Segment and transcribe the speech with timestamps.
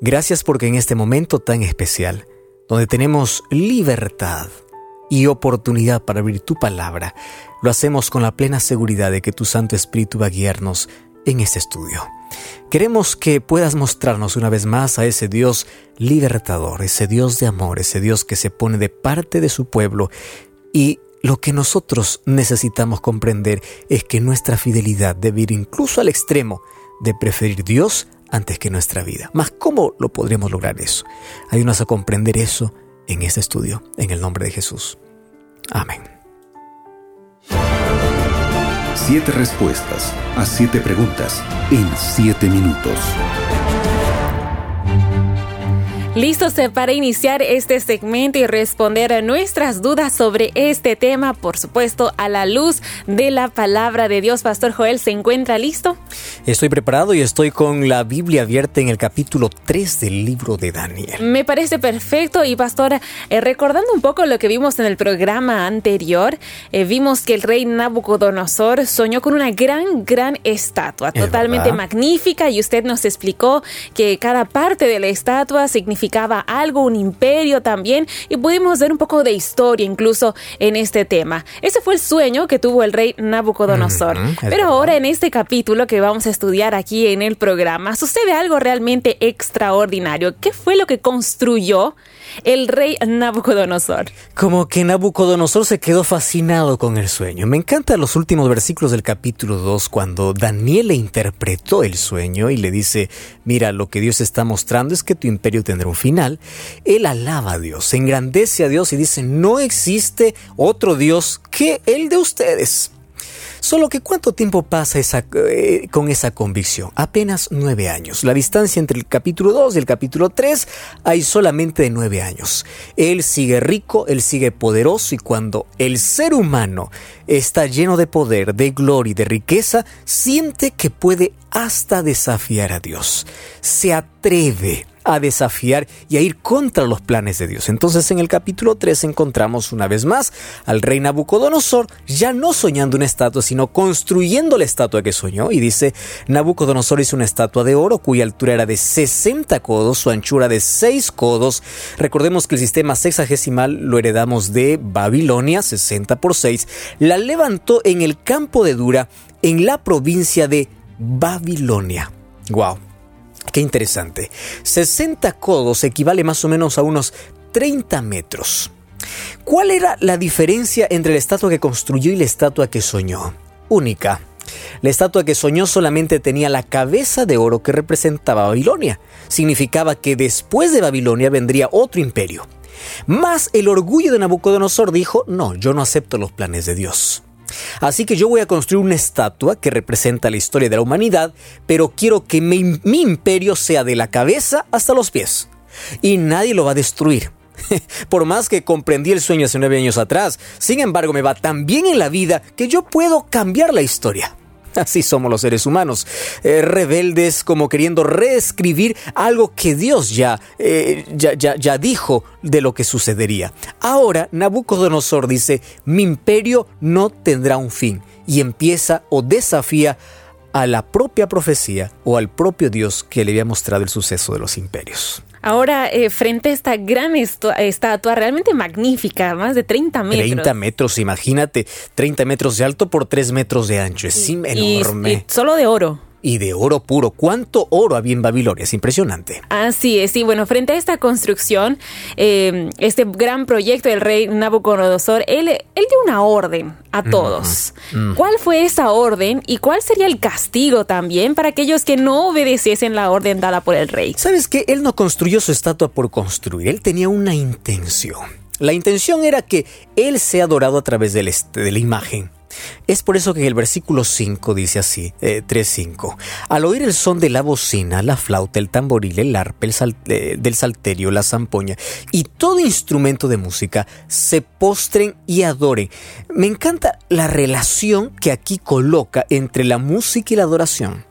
[0.00, 2.26] gracias porque en este momento tan especial,
[2.68, 4.48] donde tenemos libertad,
[5.10, 7.14] y oportunidad para abrir tu palabra,
[7.62, 10.88] lo hacemos con la plena seguridad de que tu Santo Espíritu va a guiarnos
[11.26, 12.00] en este estudio.
[12.70, 15.66] Queremos que puedas mostrarnos una vez más a ese Dios
[15.98, 20.08] libertador, ese Dios de amor, ese Dios que se pone de parte de su pueblo
[20.72, 26.62] y lo que nosotros necesitamos comprender es que nuestra fidelidad debe ir incluso al extremo
[27.00, 29.30] de preferir Dios antes que nuestra vida.
[29.34, 31.04] Mas ¿cómo lo podremos lograr eso?
[31.50, 32.72] Ayúdanos a comprender eso
[33.10, 34.96] en este estudio, en el nombre de Jesús.
[35.72, 36.02] Amén.
[38.94, 42.98] Siete respuestas a siete preguntas en siete minutos.
[46.20, 51.56] Listos eh, para iniciar este segmento y responder a nuestras dudas sobre este tema, por
[51.56, 54.42] supuesto, a la luz de la palabra de Dios.
[54.42, 55.96] Pastor Joel, ¿se encuentra listo?
[56.44, 60.72] Estoy preparado y estoy con la Biblia abierta en el capítulo 3 del libro de
[60.72, 61.22] Daniel.
[61.22, 63.00] Me parece perfecto y pastora,
[63.30, 66.38] eh, recordando un poco lo que vimos en el programa anterior,
[66.70, 72.60] eh, vimos que el rey Nabucodonosor soñó con una gran, gran estatua, totalmente magnífica y
[72.60, 73.62] usted nos explicó
[73.94, 78.90] que cada parte de la estatua significa significaba algo, un imperio también, y pudimos ver
[78.90, 81.44] un poco de historia incluso en este tema.
[81.62, 84.18] Ese fue el sueño que tuvo el rey Nabucodonosor.
[84.40, 88.58] Pero ahora en este capítulo que vamos a estudiar aquí en el programa, sucede algo
[88.58, 90.34] realmente extraordinario.
[90.40, 91.94] ¿Qué fue lo que construyó
[92.44, 94.06] el rey Nabucodonosor?
[94.34, 97.46] Como que Nabucodonosor se quedó fascinado con el sueño.
[97.46, 102.56] Me encantan los últimos versículos del capítulo 2 cuando Daniel le interpretó el sueño y
[102.56, 103.10] le dice,
[103.44, 106.38] mira, lo que Dios está mostrando es que tu imperio tendrá un final.
[106.84, 112.08] Él alaba a Dios, engrandece a Dios y dice, no existe otro Dios que el
[112.08, 112.92] de ustedes.
[113.60, 116.90] Solo que ¿cuánto tiempo pasa eh, con esa convicción?
[116.94, 118.24] Apenas nueve años.
[118.24, 120.66] La distancia entre el capítulo 2 y el capítulo 3
[121.04, 122.64] hay solamente de nueve años.
[122.96, 126.90] Él sigue rico, él sigue poderoso y cuando el ser humano
[127.26, 132.80] está lleno de poder, de gloria y de riqueza, siente que puede hasta desafiar a
[132.80, 133.26] Dios.
[133.60, 137.68] Se atreve a desafiar y a ir contra los planes de Dios.
[137.68, 140.32] Entonces en el capítulo 3 encontramos una vez más
[140.66, 145.50] al rey Nabucodonosor ya no soñando una estatua, sino construyendo la estatua que soñó.
[145.50, 145.94] Y dice,
[146.26, 150.60] Nabucodonosor hizo una estatua de oro cuya altura era de 60 codos, su anchura de
[150.60, 151.62] 6 codos.
[151.98, 156.68] Recordemos que el sistema sexagesimal lo heredamos de Babilonia, 60 por 6.
[156.98, 159.08] La levantó en el campo de Dura,
[159.42, 160.68] en la provincia de
[160.98, 162.10] Babilonia.
[162.50, 162.89] Wow.
[163.52, 164.30] Qué interesante.
[164.62, 167.12] 60 codos equivale más o menos a unos
[167.52, 168.70] 30 metros.
[169.44, 173.34] ¿Cuál era la diferencia entre la estatua que construyó y la estatua que soñó?
[173.68, 174.20] Única.
[174.82, 179.00] La estatua que soñó solamente tenía la cabeza de oro que representaba Babilonia.
[179.28, 182.46] Significaba que después de Babilonia vendría otro imperio.
[183.06, 187.22] Más el orgullo de Nabucodonosor dijo, no, yo no acepto los planes de Dios.
[187.80, 191.32] Así que yo voy a construir una estatua que representa la historia de la humanidad,
[191.66, 195.48] pero quiero que mi, imperio sea de la cabeza hasta los pies.
[196.02, 197.30] Y nadie lo va a destruir.
[198.08, 201.66] Por más que comprendí el sueño hace nueve años atrás, sin embargo me va tan
[201.66, 204.34] bien en la vida que yo puedo cambiar la historia.
[204.74, 206.06] Así somos los seres humanos,
[206.42, 210.16] eh, rebeldes como queriendo reescribir algo que Dios
[210.58, 213.52] eh, ya, ya, ya dijo de lo que sucedería.
[213.80, 219.98] Ahora Nabucodonosor dice, mi imperio no tendrá un fin y empieza o desafía
[220.52, 224.40] a la propia profecía o al propio Dios que le había mostrado el suceso de
[224.40, 225.22] los imperios.
[225.42, 230.30] Ahora, eh, frente a esta gran estatua realmente magnífica, más de 30 metros.
[230.30, 235.12] 30 metros, imagínate, 30 metros de alto por 3 metros de ancho, es enorme.
[235.12, 237.10] y solo de oro y de oro puro.
[237.10, 238.64] ¿Cuánto oro había en Babilonia?
[238.64, 239.42] Es impresionante.
[239.48, 240.22] Así es, sí.
[240.22, 241.78] Bueno, frente a esta construcción,
[242.16, 247.74] eh, este gran proyecto del rey Nabucodonosor, él, él dio una orden a todos.
[248.16, 252.94] ¿Cuál fue esa orden y cuál sería el castigo también para aquellos que no obedeciesen
[252.94, 254.14] la orden dada por el rey?
[254.16, 258.20] ¿Sabes que Él no construyó su estatua por construir, él tenía una intención.
[258.58, 262.30] La intención era que Él sea adorado a través de la imagen.
[262.86, 266.94] Es por eso que en el versículo 5 dice así, 3.5, eh, al oír el
[266.94, 271.22] son de la bocina, la flauta, el tamboril, el arpe, el eh, del salterio, la
[271.22, 271.76] zampoña
[272.10, 275.90] y todo instrumento de música, se postren y adoren.
[276.28, 281.04] Me encanta la relación que aquí coloca entre la música y la adoración.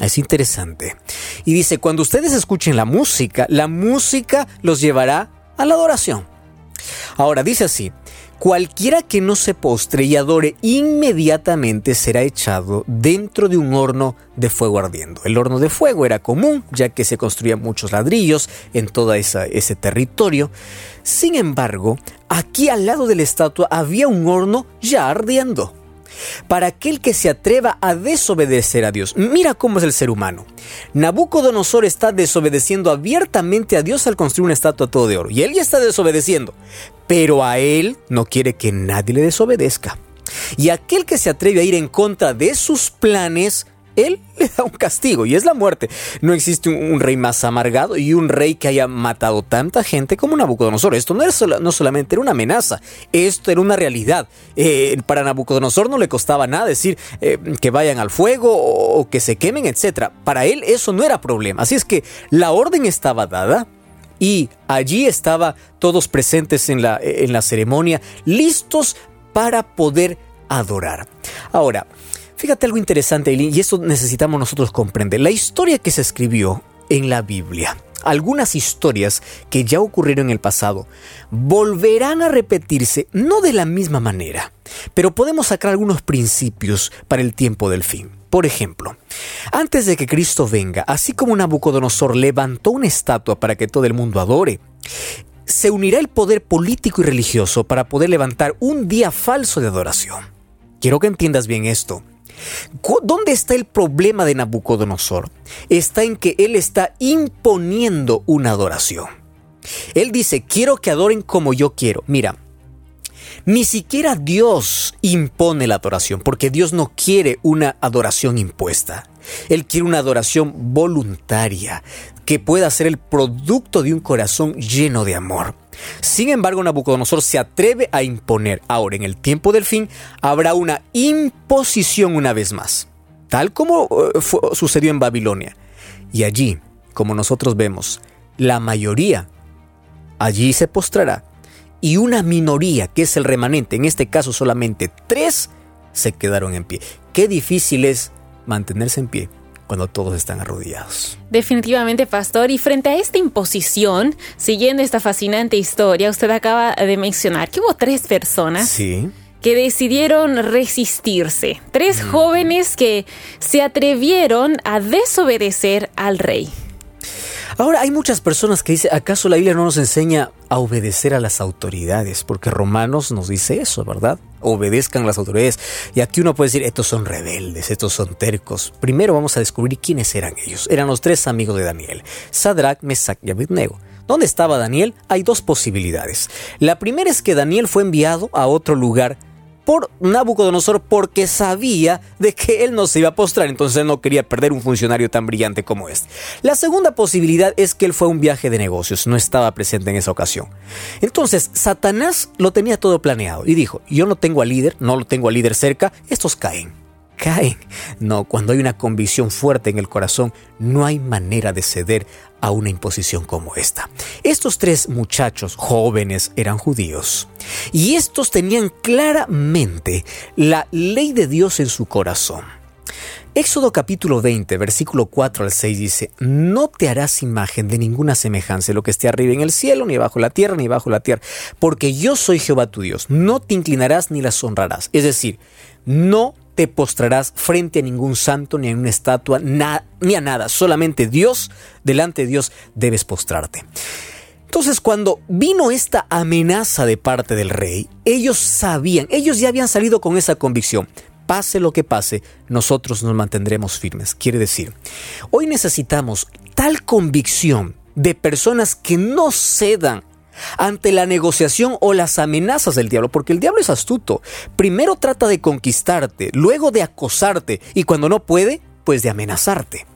[0.00, 0.96] Es interesante.
[1.44, 6.26] Y dice, cuando ustedes escuchen la música, la música los llevará a la adoración.
[7.16, 7.92] Ahora dice así,
[8.42, 14.50] Cualquiera que no se postre y adore inmediatamente será echado dentro de un horno de
[14.50, 15.20] fuego ardiendo.
[15.22, 19.76] El horno de fuego era común ya que se construían muchos ladrillos en todo ese
[19.76, 20.50] territorio.
[21.04, 21.98] Sin embargo,
[22.28, 25.72] aquí al lado de la estatua había un horno ya ardiendo
[26.48, 29.14] para aquel que se atreva a desobedecer a Dios.
[29.16, 30.46] Mira cómo es el ser humano.
[30.94, 35.30] Nabucodonosor está desobedeciendo abiertamente a Dios al construir una estatua todo de oro.
[35.30, 36.54] Y él ya está desobedeciendo.
[37.06, 39.98] Pero a él no quiere que nadie le desobedezca.
[40.56, 44.64] Y aquel que se atreve a ir en contra de sus planes, él le da
[44.64, 45.88] un castigo y es la muerte.
[46.20, 50.36] No existe un, rey más amargado y un rey que haya matado tanta gente como
[50.36, 50.94] Nabucodonosor.
[50.94, 52.80] Esto no, era no solamente era una amenaza,
[53.12, 54.28] esto era una realidad.
[54.56, 59.20] Eh, para Nabucodonosor no le costaba nada decir eh, que vayan al fuego o, que
[59.20, 60.10] se quemen, etc.
[60.24, 61.62] Para él eso no era problema.
[61.62, 63.66] Así es que la orden estaba dada
[64.18, 68.96] y allí estaban todos presentes en la, en la ceremonia, listos
[69.32, 70.18] para poder
[70.48, 71.08] adorar.
[71.50, 71.86] Ahora,
[72.42, 75.20] Fíjate algo interesante, y esto necesitamos nosotros comprender.
[75.20, 80.40] La historia que se escribió en la Biblia, algunas historias que ya ocurrieron en el
[80.40, 80.88] pasado,
[81.30, 84.52] volverán a repetirse, no de la misma manera,
[84.92, 88.10] pero podemos sacar algunos principios para el tiempo del fin.
[88.28, 88.96] Por ejemplo,
[89.52, 93.94] antes de que Cristo venga, así como Nabucodonosor levantó una estatua para que todo el
[93.94, 94.58] mundo adore,
[95.44, 100.24] se unirá el poder político y religioso para poder levantar un día falso de adoración.
[100.80, 102.02] Quiero que entiendas bien esto.
[103.02, 105.30] ¿Dónde está el problema de Nabucodonosor?
[105.68, 109.06] Está en que él está imponiendo una adoración.
[109.94, 112.02] Él dice, quiero que adoren como yo quiero.
[112.06, 112.36] Mira,
[113.44, 119.08] ni siquiera Dios impone la adoración, porque Dios no quiere una adoración impuesta.
[119.48, 121.82] Él quiere una adoración voluntaria,
[122.24, 125.54] que pueda ser el producto de un corazón lleno de amor.
[126.00, 128.62] Sin embargo, Nabucodonosor se atreve a imponer.
[128.68, 129.88] Ahora, en el tiempo del fin,
[130.20, 132.88] habrá una imposición una vez más,
[133.28, 134.20] tal como eh,
[134.52, 135.56] sucedió en Babilonia.
[136.12, 136.58] Y allí,
[136.94, 138.00] como nosotros vemos,
[138.36, 139.28] la mayoría
[140.18, 141.24] allí se postrará
[141.80, 145.50] y una minoría, que es el remanente, en este caso solamente tres,
[145.92, 146.80] se quedaron en pie.
[147.12, 148.12] Qué difícil es
[148.46, 149.28] mantenerse en pie
[149.72, 151.16] cuando todos están arrodillados.
[151.30, 152.50] Definitivamente, pastor.
[152.50, 157.72] Y frente a esta imposición, siguiendo esta fascinante historia, usted acaba de mencionar que hubo
[157.72, 158.76] tres personas.
[159.40, 161.62] que decidieron resistirse.
[161.72, 162.10] Tres mm.
[162.10, 163.06] jóvenes que
[163.38, 166.50] se atrevieron a desobedecer al rey.
[167.56, 171.20] Ahora, hay muchas personas que dicen, ¿acaso la Biblia no nos enseña a obedecer a
[171.20, 172.24] las autoridades?
[172.24, 174.18] Porque Romanos nos dice eso, ¿verdad?
[174.40, 175.58] Obedezcan las autoridades.
[175.94, 178.74] Y aquí uno puede decir, estos son rebeldes, estos son tercos.
[178.78, 180.68] Primero vamos a descubrir quiénes eran ellos.
[180.70, 183.78] Eran los tres amigos de Daniel, Sadrach, Mesach y Abednego.
[184.06, 184.92] ¿Dónde estaba Daniel?
[185.08, 186.28] Hay dos posibilidades.
[186.58, 189.16] La primera es que Daniel fue enviado a otro lugar
[189.64, 194.00] por Nabucodonosor porque sabía de que él no se iba a postrar, entonces él no
[194.00, 196.08] quería perder un funcionario tan brillante como este.
[196.42, 199.90] La segunda posibilidad es que él fue a un viaje de negocios, no estaba presente
[199.90, 200.48] en esa ocasión.
[201.00, 205.04] Entonces, Satanás lo tenía todo planeado y dijo, yo no tengo al líder, no lo
[205.04, 206.82] tengo al líder cerca, estos caen
[207.22, 207.56] caen.
[208.00, 212.04] No, cuando hay una convicción fuerte en el corazón, no hay manera de ceder
[212.42, 213.88] a una imposición como esta.
[214.22, 217.28] Estos tres muchachos jóvenes eran judíos
[217.72, 220.04] y estos tenían claramente
[220.36, 222.44] la ley de Dios en su corazón.
[223.34, 228.74] Éxodo capítulo 20, versículo 4 al 6 dice, No te harás imagen de ninguna semejanza
[228.74, 231.22] lo que esté arriba en el cielo, ni bajo la tierra, ni bajo la tierra,
[231.58, 234.90] porque yo soy Jehová tu Dios, no te inclinarás ni las honrarás.
[234.92, 235.38] Es decir,
[235.86, 240.48] no te postrarás frente a ningún santo, ni a una estatua, ni a nada.
[240.48, 241.50] Solamente Dios,
[241.84, 243.64] delante de Dios debes postrarte.
[244.44, 250.00] Entonces cuando vino esta amenaza de parte del rey, ellos sabían, ellos ya habían salido
[250.00, 250.88] con esa convicción.
[251.26, 254.14] Pase lo que pase, nosotros nos mantendremos firmes.
[254.14, 254.74] Quiere decir,
[255.30, 260.04] hoy necesitamos tal convicción de personas que no cedan
[260.58, 264.22] ante la negociación o las amenazas del diablo, porque el diablo es astuto.
[264.56, 269.86] Primero trata de conquistarte, luego de acosarte y cuando no puede, pues de amenazarte.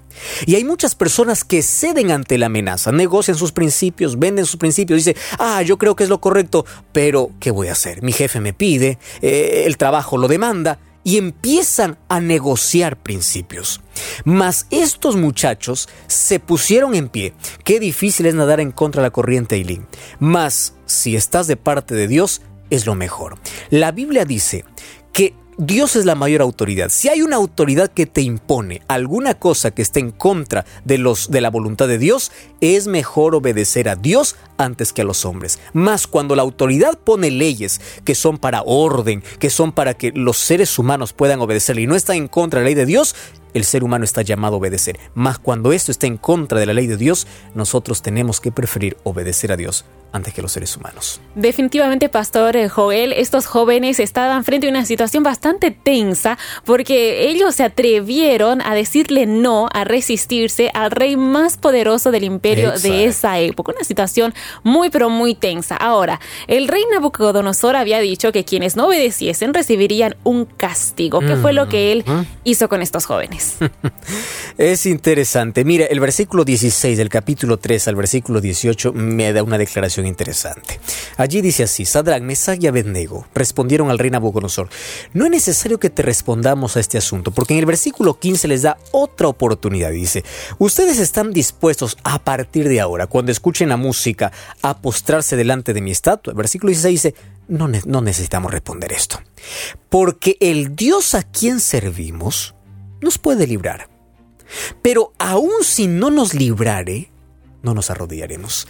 [0.46, 5.04] Y hay muchas personas que ceden ante la amenaza, negocian sus principios, venden sus principios,
[5.04, 8.02] dice, ah, yo creo que es lo correcto, pero ¿qué voy a hacer?
[8.02, 13.80] Mi jefe me pide, eh, el trabajo lo demanda, y empiezan a negociar principios.
[14.25, 17.32] Mas estos muchachos se pusieron en pie.
[17.62, 19.86] Qué difícil es nadar en contra de la corriente, Eileen.
[20.18, 23.38] Mas si estás de parte de Dios, es lo mejor.
[23.70, 24.64] La Biblia dice
[25.12, 26.90] que Dios es la mayor autoridad.
[26.90, 31.30] Si hay una autoridad que te impone alguna cosa que esté en contra de, los,
[31.30, 35.58] de la voluntad de Dios, es mejor obedecer a Dios antes que a los hombres.
[35.72, 40.36] Más cuando la autoridad pone leyes que son para orden, que son para que los
[40.36, 43.14] seres humanos puedan obedecerle y no está en contra de la ley de Dios,
[43.56, 44.98] el ser humano está llamado a obedecer.
[45.14, 48.96] Más cuando esto está en contra de la ley de Dios, nosotros tenemos que preferir
[49.04, 51.20] obedecer a Dios antes que los seres humanos.
[51.34, 57.54] Definitivamente, Pastor eh, Joel, estos jóvenes estaban frente a una situación bastante tensa porque ellos
[57.54, 63.38] se atrevieron a decirle no, a resistirse al rey más poderoso del imperio de esa
[63.38, 63.72] época.
[63.72, 65.76] Una situación muy, pero muy tensa.
[65.76, 71.20] Ahora, el rey Nabucodonosor había dicho que quienes no obedeciesen recibirían un castigo.
[71.20, 72.04] ¿Qué fue lo que él
[72.44, 73.45] hizo con estos jóvenes?
[74.58, 75.64] es interesante.
[75.64, 80.80] Mira, el versículo 16 del capítulo 3 al versículo 18 me da una declaración interesante.
[81.16, 84.68] Allí dice así, Sadrach, Mesach y Abednego respondieron al rey Nabucodonosor,
[85.12, 88.62] no es necesario que te respondamos a este asunto, porque en el versículo 15 les
[88.62, 89.90] da otra oportunidad.
[89.90, 90.24] Dice,
[90.58, 95.80] ustedes están dispuestos a partir de ahora, cuando escuchen la música, a postrarse delante de
[95.80, 96.32] mi estatua.
[96.32, 97.14] El versículo 16 dice,
[97.48, 99.20] no, no necesitamos responder esto,
[99.88, 102.55] porque el Dios a quien servimos
[103.00, 103.88] nos puede librar.
[104.82, 107.10] Pero aun si no nos librare,
[107.62, 108.68] no nos arrodillaremos.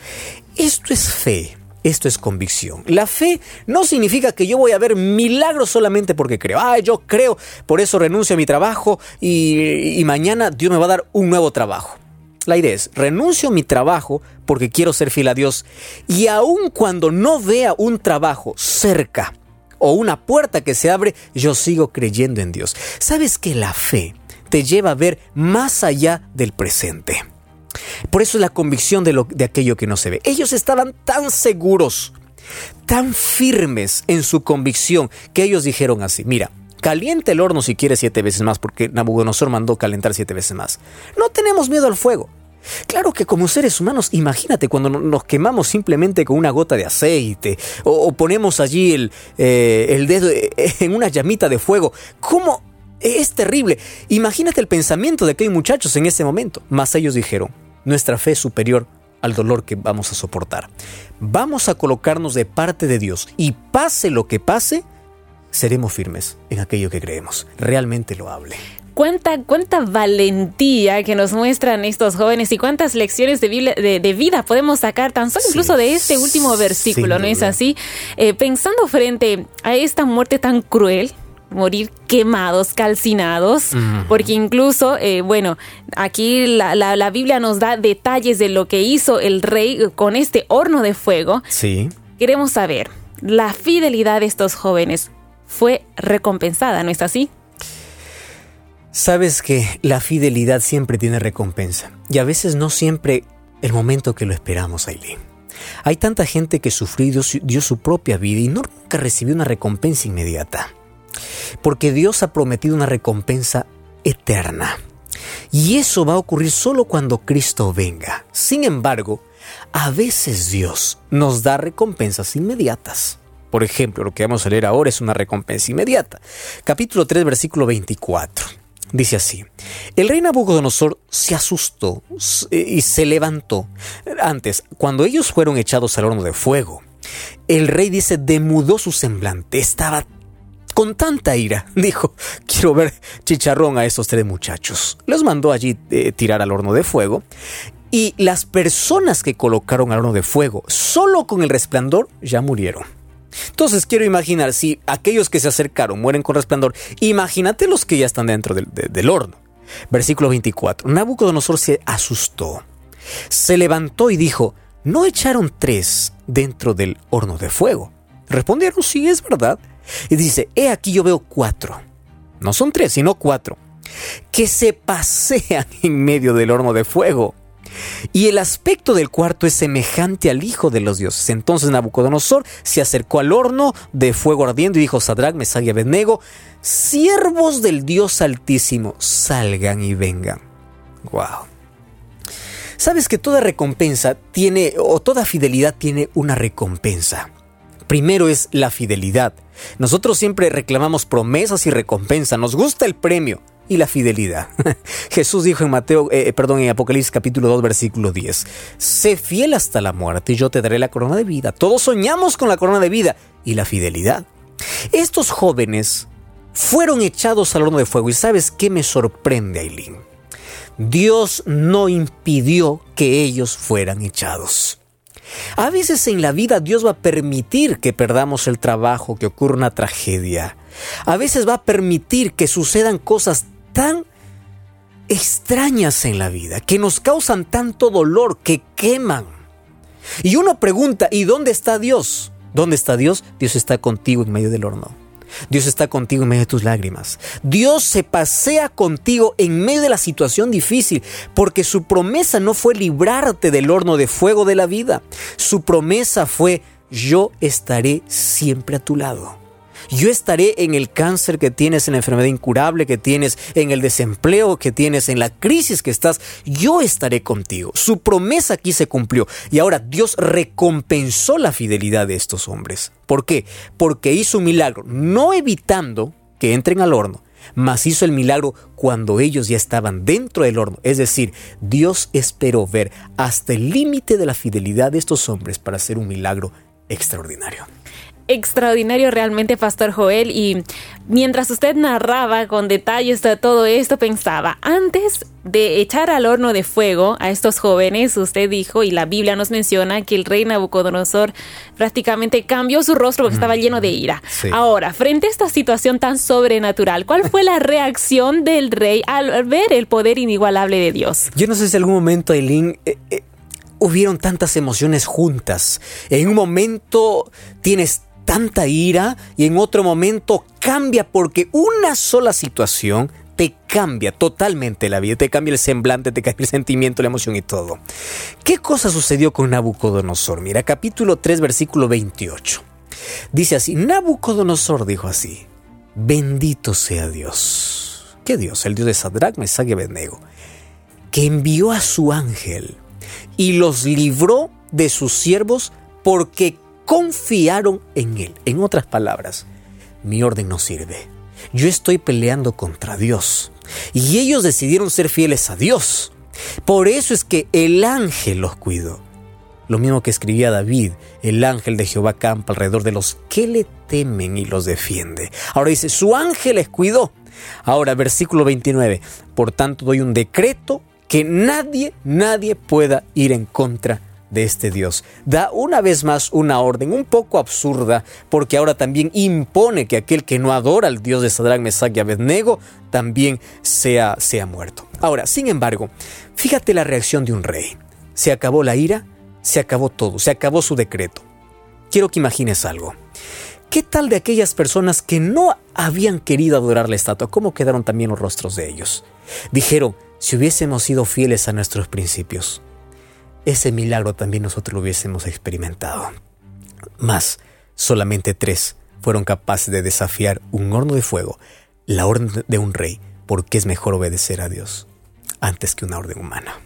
[0.57, 1.57] Esto es fe.
[1.85, 2.83] Esto es convicción.
[2.87, 6.59] La fe no significa que yo voy a ver milagros solamente porque creo.
[6.59, 10.87] Ah, yo creo, por eso renuncio a mi trabajo y, y mañana Dios me va
[10.87, 11.97] a dar un nuevo trabajo.
[12.45, 15.65] La idea es, renuncio a mi trabajo porque quiero ser fiel a Dios
[16.09, 19.33] y aun cuando no vea un trabajo cerca
[19.79, 22.77] o una puerta que se abre, yo sigo creyendo en Dios.
[22.99, 24.15] ¿Sabes que la fe
[24.49, 27.25] te lleva a ver más allá del presente?
[28.11, 30.21] Por eso es la convicción de, lo, de aquello que no se ve.
[30.25, 32.13] Ellos estaban tan seguros,
[32.87, 37.99] tan firmes en su convicción, que ellos dijeron así, mira, caliente el horno si quieres
[37.99, 40.79] siete veces más, porque Nabucodonosor mandó calentar siete veces más.
[41.19, 42.29] No tenemos miedo al fuego.
[42.87, 47.59] Claro que como seres humanos, imagínate cuando nos quemamos simplemente con una gota de aceite
[47.85, 51.93] o, ponemos allí el, eh, dedo eh, en una llamita de fuego.
[52.21, 52.63] ¿Cómo?
[53.01, 53.79] Es terrible.
[54.09, 56.63] Imagínate el pensamiento de aquellos muchachos en ese momento.
[56.71, 57.51] Mas ellos dijeron,
[57.85, 58.87] nuestra fe es superior
[59.21, 60.69] al dolor que vamos a soportar.
[61.21, 64.85] Vamos a colocarnos de parte de Dios y pase lo que pase,
[65.51, 67.47] seremos firmes en aquello que creemos.
[67.59, 68.57] Realmente lo hable.
[68.97, 75.13] Cuánta, cuánta valentía que nos muestran estos jóvenes y cuántas lecciones de, vida podemos sacar
[75.13, 77.77] tan solo incluso de este último versículo, ¿no es así?
[78.17, 81.13] Eh, pensando frente a esta muerte tan cruel,
[81.51, 83.73] morir quemados, calcinados,
[84.09, 85.59] porque incluso, eh, bueno,
[85.95, 90.47] aquí la, la, Biblia nos da detalles de lo que hizo el rey con este
[90.49, 91.43] horno de fuego.
[91.49, 91.91] Sí.
[92.19, 92.89] Queremos saber,
[93.21, 95.11] la fidelidad de estos jóvenes
[95.47, 97.29] fue recompensada, ¿no es así?
[98.97, 103.25] Sabes que la fidelidad siempre tiene recompensa y a veces no siempre
[103.61, 105.19] el momento que lo esperamos, Aileen.
[105.85, 110.09] Hay tanta gente que sufrió y dio su propia vida y nunca recibió una recompensa
[110.09, 110.71] inmediata
[111.61, 113.67] porque Dios ha prometido una recompensa
[114.03, 114.79] eterna.
[115.53, 118.25] Y eso va a ocurrir solo cuando Cristo venga.
[118.33, 119.23] Sin embargo,
[119.73, 123.19] a veces Dios nos da recompensas inmediatas.
[123.51, 126.19] Por ejemplo, lo que vamos a leer ahora es una recompensa inmediata.
[126.65, 128.65] Capítulo 3, versículo 24.
[128.93, 129.45] Dice así,
[129.97, 132.03] el rey Nabucodonosor se asustó
[132.51, 133.69] y se levantó.
[134.21, 136.83] Antes, cuando ellos fueron echados al horno de fuego,
[137.49, 140.07] el rey dice, demudó su semblante, estaba
[140.75, 142.15] con tanta ira, dijo,
[142.47, 144.99] quiero ver chicharrón a esos tres muchachos.
[145.07, 147.23] Los mandó allí eh, tirar al horno de fuego
[147.91, 152.96] y las personas que colocaron al horno de fuego, solo con el resplandor, ya murieron.
[153.49, 158.07] Entonces quiero imaginar, si aquellos que se acercaron mueren con resplandor, imagínate los que ya
[158.07, 159.37] están dentro del, horno.
[159.91, 160.89] Versículo 24.
[160.89, 162.63] Nabucodonosor se asustó,
[163.29, 167.93] se levantó y dijo, ¿no echaron tres dentro del horno de fuego?
[168.29, 169.59] Respondieron, sí, es verdad.
[170.09, 171.81] Y dice, he aquí yo veo cuatro.
[172.41, 173.57] No son tres, sino cuatro.
[174.31, 177.35] Que se pasean en medio del horno de fuego.
[178.13, 181.31] Y el aspecto del cuarto es semejante al Hijo de los dioses.
[181.31, 186.21] Entonces Nabucodonosor se acercó al horno de fuego ardiendo y dijo, Sadrach, Mesach y Abednego,
[186.61, 190.41] siervos del Dios Altísimo, salgan y vengan.
[191.11, 191.47] Wow.
[192.77, 197.31] Sabes que toda recompensa tiene, o toda fidelidad tiene una recompensa.
[197.87, 199.33] Primero es la fidelidad.
[199.79, 202.37] Nosotros siempre reclamamos promesas y recompensa.
[202.37, 204.49] Nos gusta el premio y la fidelidad.
[205.11, 208.47] Jesús dijo en Mateo, eh, perdón, en Apocalipsis capítulo 2, versículo 10,
[208.79, 211.53] sé fiel hasta la muerte y yo te daré la corona de vida.
[211.53, 214.27] Todos soñamos con la corona de vida y la fidelidad.
[214.93, 216.09] Estos jóvenes
[216.53, 219.97] fueron echados al horno de fuego y sabes qué me sorprende, Aileen.
[220.79, 224.79] Dios no impidió que ellos fueran echados.
[225.57, 229.57] A veces en la vida Dios va a permitir que perdamos el trabajo, que ocurra
[229.57, 230.57] una tragedia.
[231.05, 233.47] A veces va a permitir que sucedan cosas
[233.77, 234.07] tan
[235.09, 239.27] extrañas en la vida, que nos causan tanto dolor, que queman.
[240.23, 242.33] Y uno pregunta, ¿y dónde está Dios?
[242.55, 243.23] ¿Dónde está Dios?
[243.39, 244.93] Dios está contigo en medio del horno.
[245.51, 247.19] Dios está contigo en medio de tus lágrimas.
[247.43, 251.03] Dios se pasea contigo en medio de la situación difícil,
[251.35, 255.03] porque su promesa no fue librarte del horno de fuego de la vida.
[255.37, 259.46] Su promesa fue, yo estaré siempre a tu lado.
[259.91, 263.81] Yo estaré en el cáncer que tienes, en la enfermedad incurable que tienes, en el
[263.81, 266.21] desempleo que tienes, en la crisis que estás.
[266.45, 267.71] Yo estaré contigo.
[267.75, 269.27] Su promesa aquí se cumplió.
[269.51, 272.93] Y ahora Dios recompensó la fidelidad de estos hombres.
[273.07, 273.45] ¿Por qué?
[273.77, 277.23] Porque hizo un milagro, no evitando que entren al horno,
[277.55, 280.79] mas hizo el milagro cuando ellos ya estaban dentro del horno.
[280.83, 285.77] Es decir, Dios esperó ver hasta el límite de la fidelidad de estos hombres para
[285.77, 286.53] hacer un milagro
[286.89, 287.67] extraordinario.
[288.29, 290.31] Extraordinario realmente, Pastor Joel.
[290.31, 290.65] Y
[291.09, 296.65] mientras usted narraba con detalles de todo esto, pensaba, antes de echar al horno de
[296.65, 301.33] fuego a estos jóvenes, usted dijo, y la Biblia nos menciona que el rey Nabucodonosor
[301.77, 304.23] prácticamente cambió su rostro porque estaba lleno de ira.
[304.53, 309.73] Ahora, frente a esta situación tan sobrenatural, ¿cuál fue la reacción del rey al ver
[309.73, 311.31] el poder inigualable de Dios?
[311.37, 313.23] Yo no sé si en algún momento, Eileen, eh, eh,
[313.79, 315.81] hubieron tantas emociones juntas.
[316.11, 323.11] En un momento tienes tanta ira y en otro momento cambia porque una sola situación
[323.37, 327.37] te cambia totalmente la vida, te cambia el semblante, te cambia el sentimiento, la emoción
[327.37, 327.79] y todo.
[328.45, 330.41] ¿Qué cosa sucedió con Nabucodonosor?
[330.41, 332.63] Mira, capítulo 3, versículo 28.
[333.33, 335.47] Dice así, Nabucodonosor dijo así,
[335.95, 338.17] bendito sea Dios.
[338.25, 338.67] ¿Qué Dios?
[338.67, 340.19] El Dios de Sadrach, Mesach y Abednego,
[341.11, 342.77] que envió a su ángel
[343.37, 348.35] y los libró de sus siervos porque confiaron en él.
[348.47, 349.45] En otras palabras,
[350.03, 351.17] mi orden no sirve
[351.53, 353.53] yo estoy peleando contra Dios.
[353.93, 356.13] Y ellos decidieron ser fieles a Dios.
[356.65, 359.01] Por eso es que el ángel los cuidó.
[359.69, 363.67] Lo mismo que escribía David, el ángel de Jehová campa alrededor de los que le
[363.89, 365.33] temen y los defiende.
[365.55, 367.13] Ahora dice, su ángel les cuidó.
[367.65, 369.01] Ahora, versículo 29,
[369.35, 375.05] por tanto doy un decreto que nadie, nadie pueda ir en contra de este Dios.
[375.25, 380.25] Da una vez más una orden un poco absurda porque ahora también impone que aquel
[380.25, 382.59] que no adora al Dios de Sadrach, Mesach y Abednego
[382.91, 384.87] también sea, sea muerto.
[385.01, 385.91] Ahora, sin embargo,
[386.35, 387.77] fíjate la reacción de un rey.
[388.15, 389.07] Se acabó la ira,
[389.43, 391.23] se acabó todo, se acabó su decreto.
[391.91, 392.95] Quiero que imagines algo.
[393.71, 397.31] ¿Qué tal de aquellas personas que no habían querido adorar la estatua?
[397.31, 399.05] ¿Cómo quedaron también los rostros de ellos?
[399.53, 402.63] Dijeron, si hubiésemos sido fieles a nuestros principios,
[403.47, 406.11] ese milagro también nosotros lo hubiésemos experimentado.
[406.99, 407.39] Más,
[407.75, 411.39] solamente tres fueron capaces de desafiar un horno de fuego,
[411.87, 414.89] la orden de un rey, porque es mejor obedecer a Dios
[415.41, 416.66] antes que una orden humana.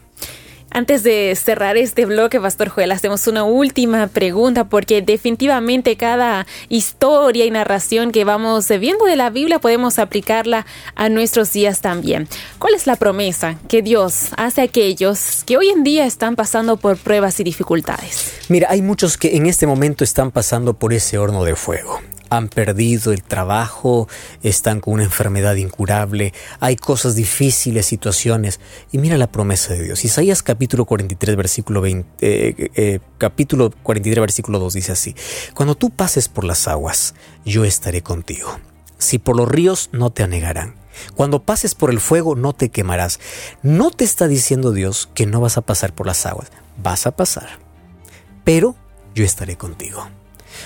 [0.73, 7.45] Antes de cerrar este bloque, Pastor Joel, hacemos una última pregunta porque definitivamente cada historia
[7.45, 12.29] y narración que vamos viendo de la Biblia podemos aplicarla a nuestros días también.
[12.57, 16.77] ¿Cuál es la promesa que Dios hace a aquellos que hoy en día están pasando
[16.77, 18.39] por pruebas y dificultades?
[18.47, 21.99] Mira, hay muchos que en este momento están pasando por ese horno de fuego
[22.31, 24.07] han perdido el trabajo,
[24.41, 28.61] están con una enfermedad incurable, hay cosas difíciles, situaciones.
[28.93, 30.05] Y mira la promesa de Dios.
[30.05, 35.13] Isaías capítulo 43, versículo 20, eh, eh, capítulo 43, versículo 2 dice así,
[35.53, 38.57] Cuando tú pases por las aguas, yo estaré contigo.
[38.97, 40.75] Si por los ríos, no te anegarán.
[41.15, 43.19] Cuando pases por el fuego, no te quemarás.
[43.61, 46.49] No te está diciendo Dios que no vas a pasar por las aguas.
[46.81, 47.59] Vas a pasar.
[48.45, 48.75] Pero
[49.15, 50.07] yo estaré contigo.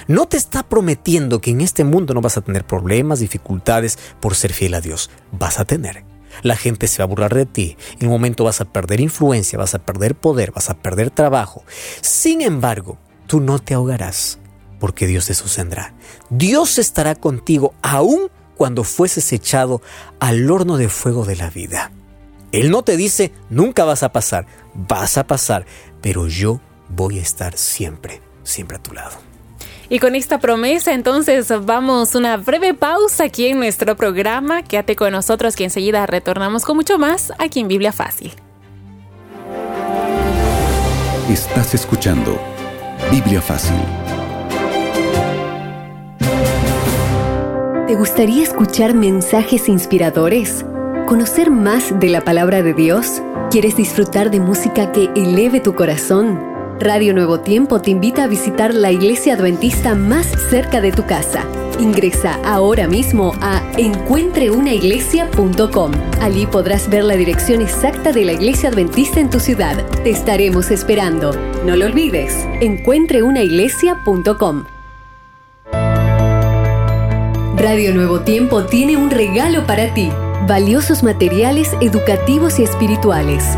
[0.07, 4.35] No te está prometiendo que en este mundo no vas a tener problemas, dificultades por
[4.35, 5.09] ser fiel a Dios.
[5.31, 6.03] Vas a tener.
[6.41, 7.77] La gente se va a burlar de ti.
[7.99, 11.63] En un momento vas a perder influencia, vas a perder poder, vas a perder trabajo.
[12.01, 14.39] Sin embargo, tú no te ahogarás
[14.79, 15.95] porque Dios te sostendrá.
[16.29, 19.81] Dios estará contigo aún cuando fueses echado
[20.19, 21.91] al horno de fuego de la vida.
[22.51, 25.65] Él no te dice, nunca vas a pasar, vas a pasar,
[26.01, 29.24] pero yo voy a estar siempre, siempre a tu lado.
[29.89, 34.63] Y con esta promesa, entonces vamos una breve pausa aquí en nuestro programa.
[34.63, 38.33] Quédate con nosotros que enseguida retornamos con mucho más aquí en Biblia Fácil.
[41.29, 42.39] Estás escuchando
[43.11, 43.77] Biblia Fácil.
[47.87, 50.65] ¿Te gustaría escuchar mensajes inspiradores?
[51.07, 53.21] ¿Conocer más de la palabra de Dios?
[53.51, 56.54] ¿Quieres disfrutar de música que eleve tu corazón?
[56.79, 61.45] Radio Nuevo Tiempo te invita a visitar la iglesia adventista más cerca de tu casa.
[61.79, 65.91] Ingresa ahora mismo a encuentreunaiglesia.com.
[66.21, 69.77] Allí podrás ver la dirección exacta de la iglesia adventista en tu ciudad.
[70.03, 71.31] Te estaremos esperando.
[71.65, 74.65] No lo olvides, encuentreunaiglesia.com.
[77.55, 80.11] Radio Nuevo Tiempo tiene un regalo para ti.
[80.45, 83.57] Valiosos materiales educativos y espirituales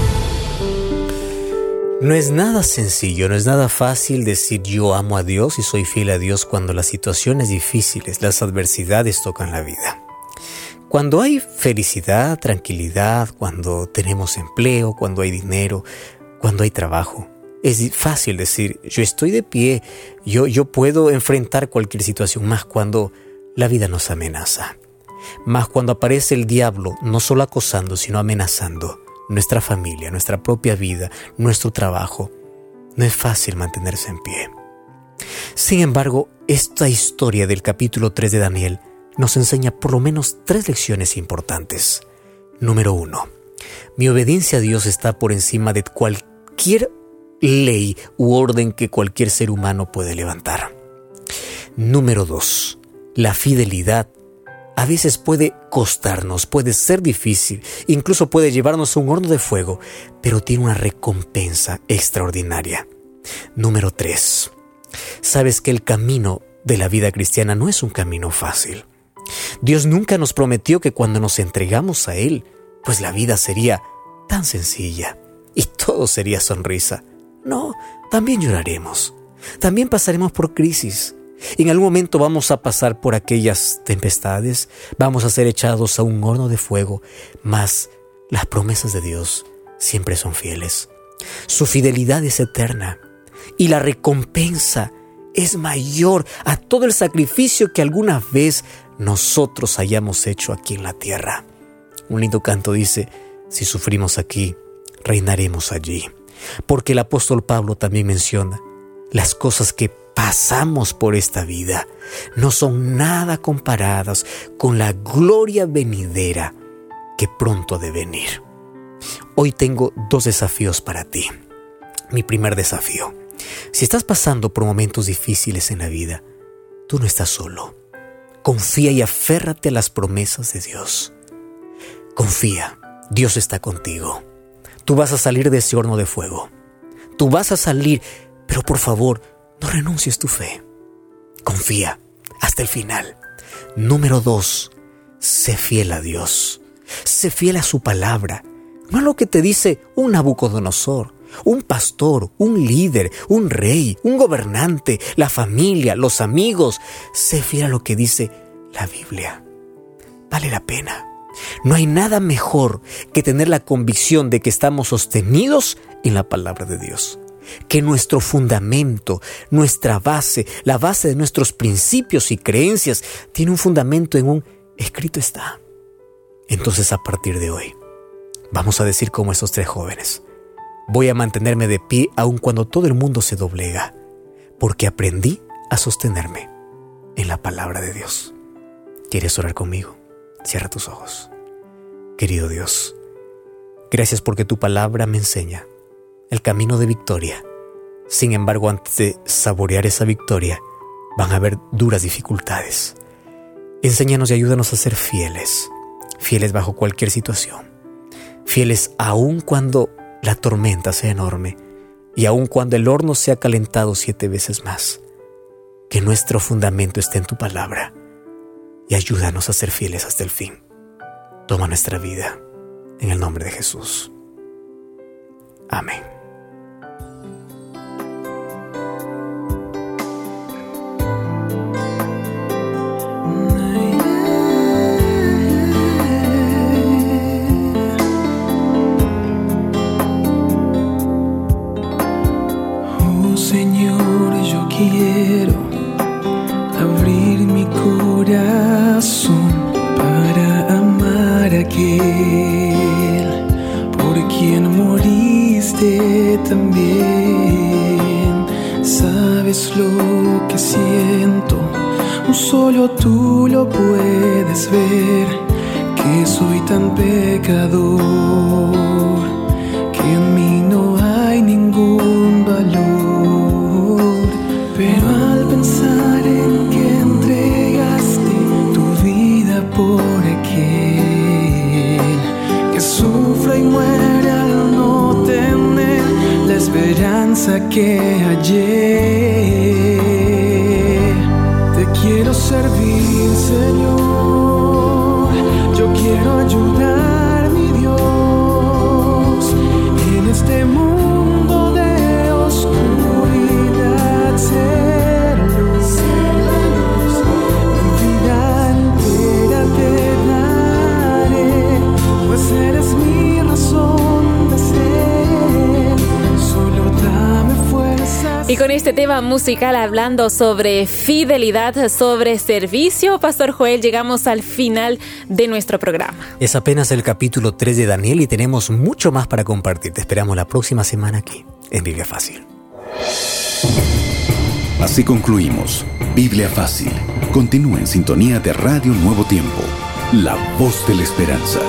[2.01, 5.85] No es nada sencillo, no es nada fácil decir yo amo a Dios y soy
[5.85, 10.03] fiel a Dios cuando las situaciones difíciles, las adversidades tocan la vida.
[10.89, 15.83] Cuando hay felicidad, tranquilidad, cuando tenemos empleo, cuando hay dinero,
[16.39, 17.27] cuando hay trabajo,
[17.61, 19.83] es fácil decir, yo estoy de pie,
[20.25, 23.11] yo, yo puedo enfrentar cualquier situación, más cuando
[23.55, 24.75] la vida nos amenaza.
[25.45, 28.97] Más cuando aparece el diablo, no solo acosando, sino amenazando
[29.31, 32.29] nuestra familia, nuestra propia vida, nuestro trabajo.
[32.95, 34.49] No es fácil mantenerse en pie.
[35.55, 38.79] Sin embargo, esta historia del capítulo 3 de Daniel
[39.17, 42.01] nos enseña por lo menos tres lecciones importantes.
[42.59, 43.29] Número uno,
[43.97, 46.91] mi obediencia a Dios está por encima de cualquier
[47.39, 50.75] ley u orden que cualquier ser humano puede levantar.
[51.75, 52.79] Número dos,
[53.15, 54.09] la fidelidad
[54.75, 59.79] a veces puede costarnos, puede ser difícil, incluso puede llevarnos a un horno de fuego,
[60.21, 62.87] pero tiene una recompensa extraordinaria.
[63.55, 64.51] Número tres,
[65.21, 68.85] sabes que el camino de la vida cristiana no es un camino fácil.
[69.61, 72.43] Dios nunca nos prometió que cuando nos entregamos a Él,
[72.83, 73.81] pues la vida sería
[74.27, 75.17] tan sencilla
[75.53, 77.03] y todo sería sonrisa.
[77.43, 77.73] No,
[78.09, 79.13] también lloraremos,
[79.59, 81.15] también pasaremos por crisis.
[81.57, 86.23] En algún momento vamos a pasar por aquellas tempestades, vamos a ser echados a un
[86.23, 87.01] horno de fuego,
[87.43, 87.89] mas
[88.29, 89.45] las promesas de Dios
[89.77, 90.89] siempre son fieles.
[91.47, 92.99] Su fidelidad es eterna
[93.57, 94.91] y la recompensa
[95.33, 98.63] es mayor a todo el sacrificio que alguna vez
[98.97, 101.45] nosotros hayamos hecho aquí en la tierra.
[102.09, 103.09] Un lindo canto dice,
[103.49, 104.55] si sufrimos aquí,
[105.03, 106.05] reinaremos allí.
[106.65, 108.59] Porque el apóstol Pablo también menciona,
[109.11, 111.87] las cosas que pasamos por esta vida
[112.35, 114.25] no son nada comparadas
[114.57, 116.53] con la gloria venidera
[117.17, 118.41] que pronto ha de venir.
[119.35, 121.27] Hoy tengo dos desafíos para ti.
[122.11, 123.13] Mi primer desafío.
[123.71, 126.23] Si estás pasando por momentos difíciles en la vida,
[126.87, 127.75] tú no estás solo.
[128.43, 131.13] Confía y aférrate a las promesas de Dios.
[132.15, 134.23] Confía, Dios está contigo.
[134.85, 136.49] Tú vas a salir de ese horno de fuego.
[137.17, 138.01] Tú vas a salir,
[138.47, 139.21] pero por favor,
[139.61, 140.63] no renuncies tu fe.
[141.43, 141.99] Confía
[142.39, 143.17] hasta el final.
[143.75, 144.71] Número dos,
[145.19, 146.61] sé fiel a Dios.
[147.03, 148.43] Sé fiel a su palabra.
[148.89, 151.13] No a lo que te dice un Nabucodonosor,
[151.45, 156.79] un pastor, un líder, un rey, un gobernante, la familia, los amigos.
[157.13, 158.31] Sé fiel a lo que dice
[158.73, 159.45] la Biblia.
[160.29, 161.07] Vale la pena.
[161.63, 162.81] No hay nada mejor
[163.13, 167.20] que tener la convicción de que estamos sostenidos en la palabra de Dios.
[167.67, 174.17] Que nuestro fundamento, nuestra base, la base de nuestros principios y creencias, tiene un fundamento
[174.17, 174.43] en un
[174.77, 175.59] escrito está.
[176.47, 177.75] Entonces a partir de hoy,
[178.51, 180.23] vamos a decir como esos tres jóvenes,
[180.87, 183.95] voy a mantenerme de pie aun cuando todo el mundo se doblega,
[184.59, 186.49] porque aprendí a sostenerme
[187.15, 188.33] en la palabra de Dios.
[189.09, 189.97] ¿Quieres orar conmigo?
[190.43, 191.29] Cierra tus ojos.
[192.17, 192.95] Querido Dios,
[193.89, 195.65] gracias porque tu palabra me enseña
[196.31, 197.43] el camino de victoria.
[198.07, 200.59] Sin embargo, antes de saborear esa victoria,
[201.17, 202.95] van a haber duras dificultades.
[203.83, 205.69] Enséñanos y ayúdanos a ser fieles,
[206.19, 207.69] fieles bajo cualquier situación,
[208.45, 209.89] fieles aun cuando
[210.23, 211.57] la tormenta sea enorme
[212.15, 215.01] y aun cuando el horno sea calentado siete veces más.
[215.89, 217.93] Que nuestro fundamento esté en tu palabra
[218.87, 220.63] y ayúdanos a ser fieles hasta el fin.
[221.47, 222.39] Toma nuestra vida
[222.99, 224.11] en el nombre de Jesús.
[225.69, 226.20] Amén.
[293.53, 294.00] in you.
[318.61, 325.47] Con este tema musical hablando sobre fidelidad, sobre servicio, Pastor Joel, llegamos al final de
[325.47, 326.19] nuestro programa.
[326.39, 329.93] Es apenas el capítulo 3 de Daniel y tenemos mucho más para compartir.
[329.93, 332.45] Te esperamos la próxima semana aquí en Biblia Fácil.
[334.79, 335.83] Así concluimos.
[336.13, 336.91] Biblia Fácil.
[337.33, 339.63] Continúa en sintonía de Radio Nuevo Tiempo,
[340.13, 341.61] la voz de la esperanza.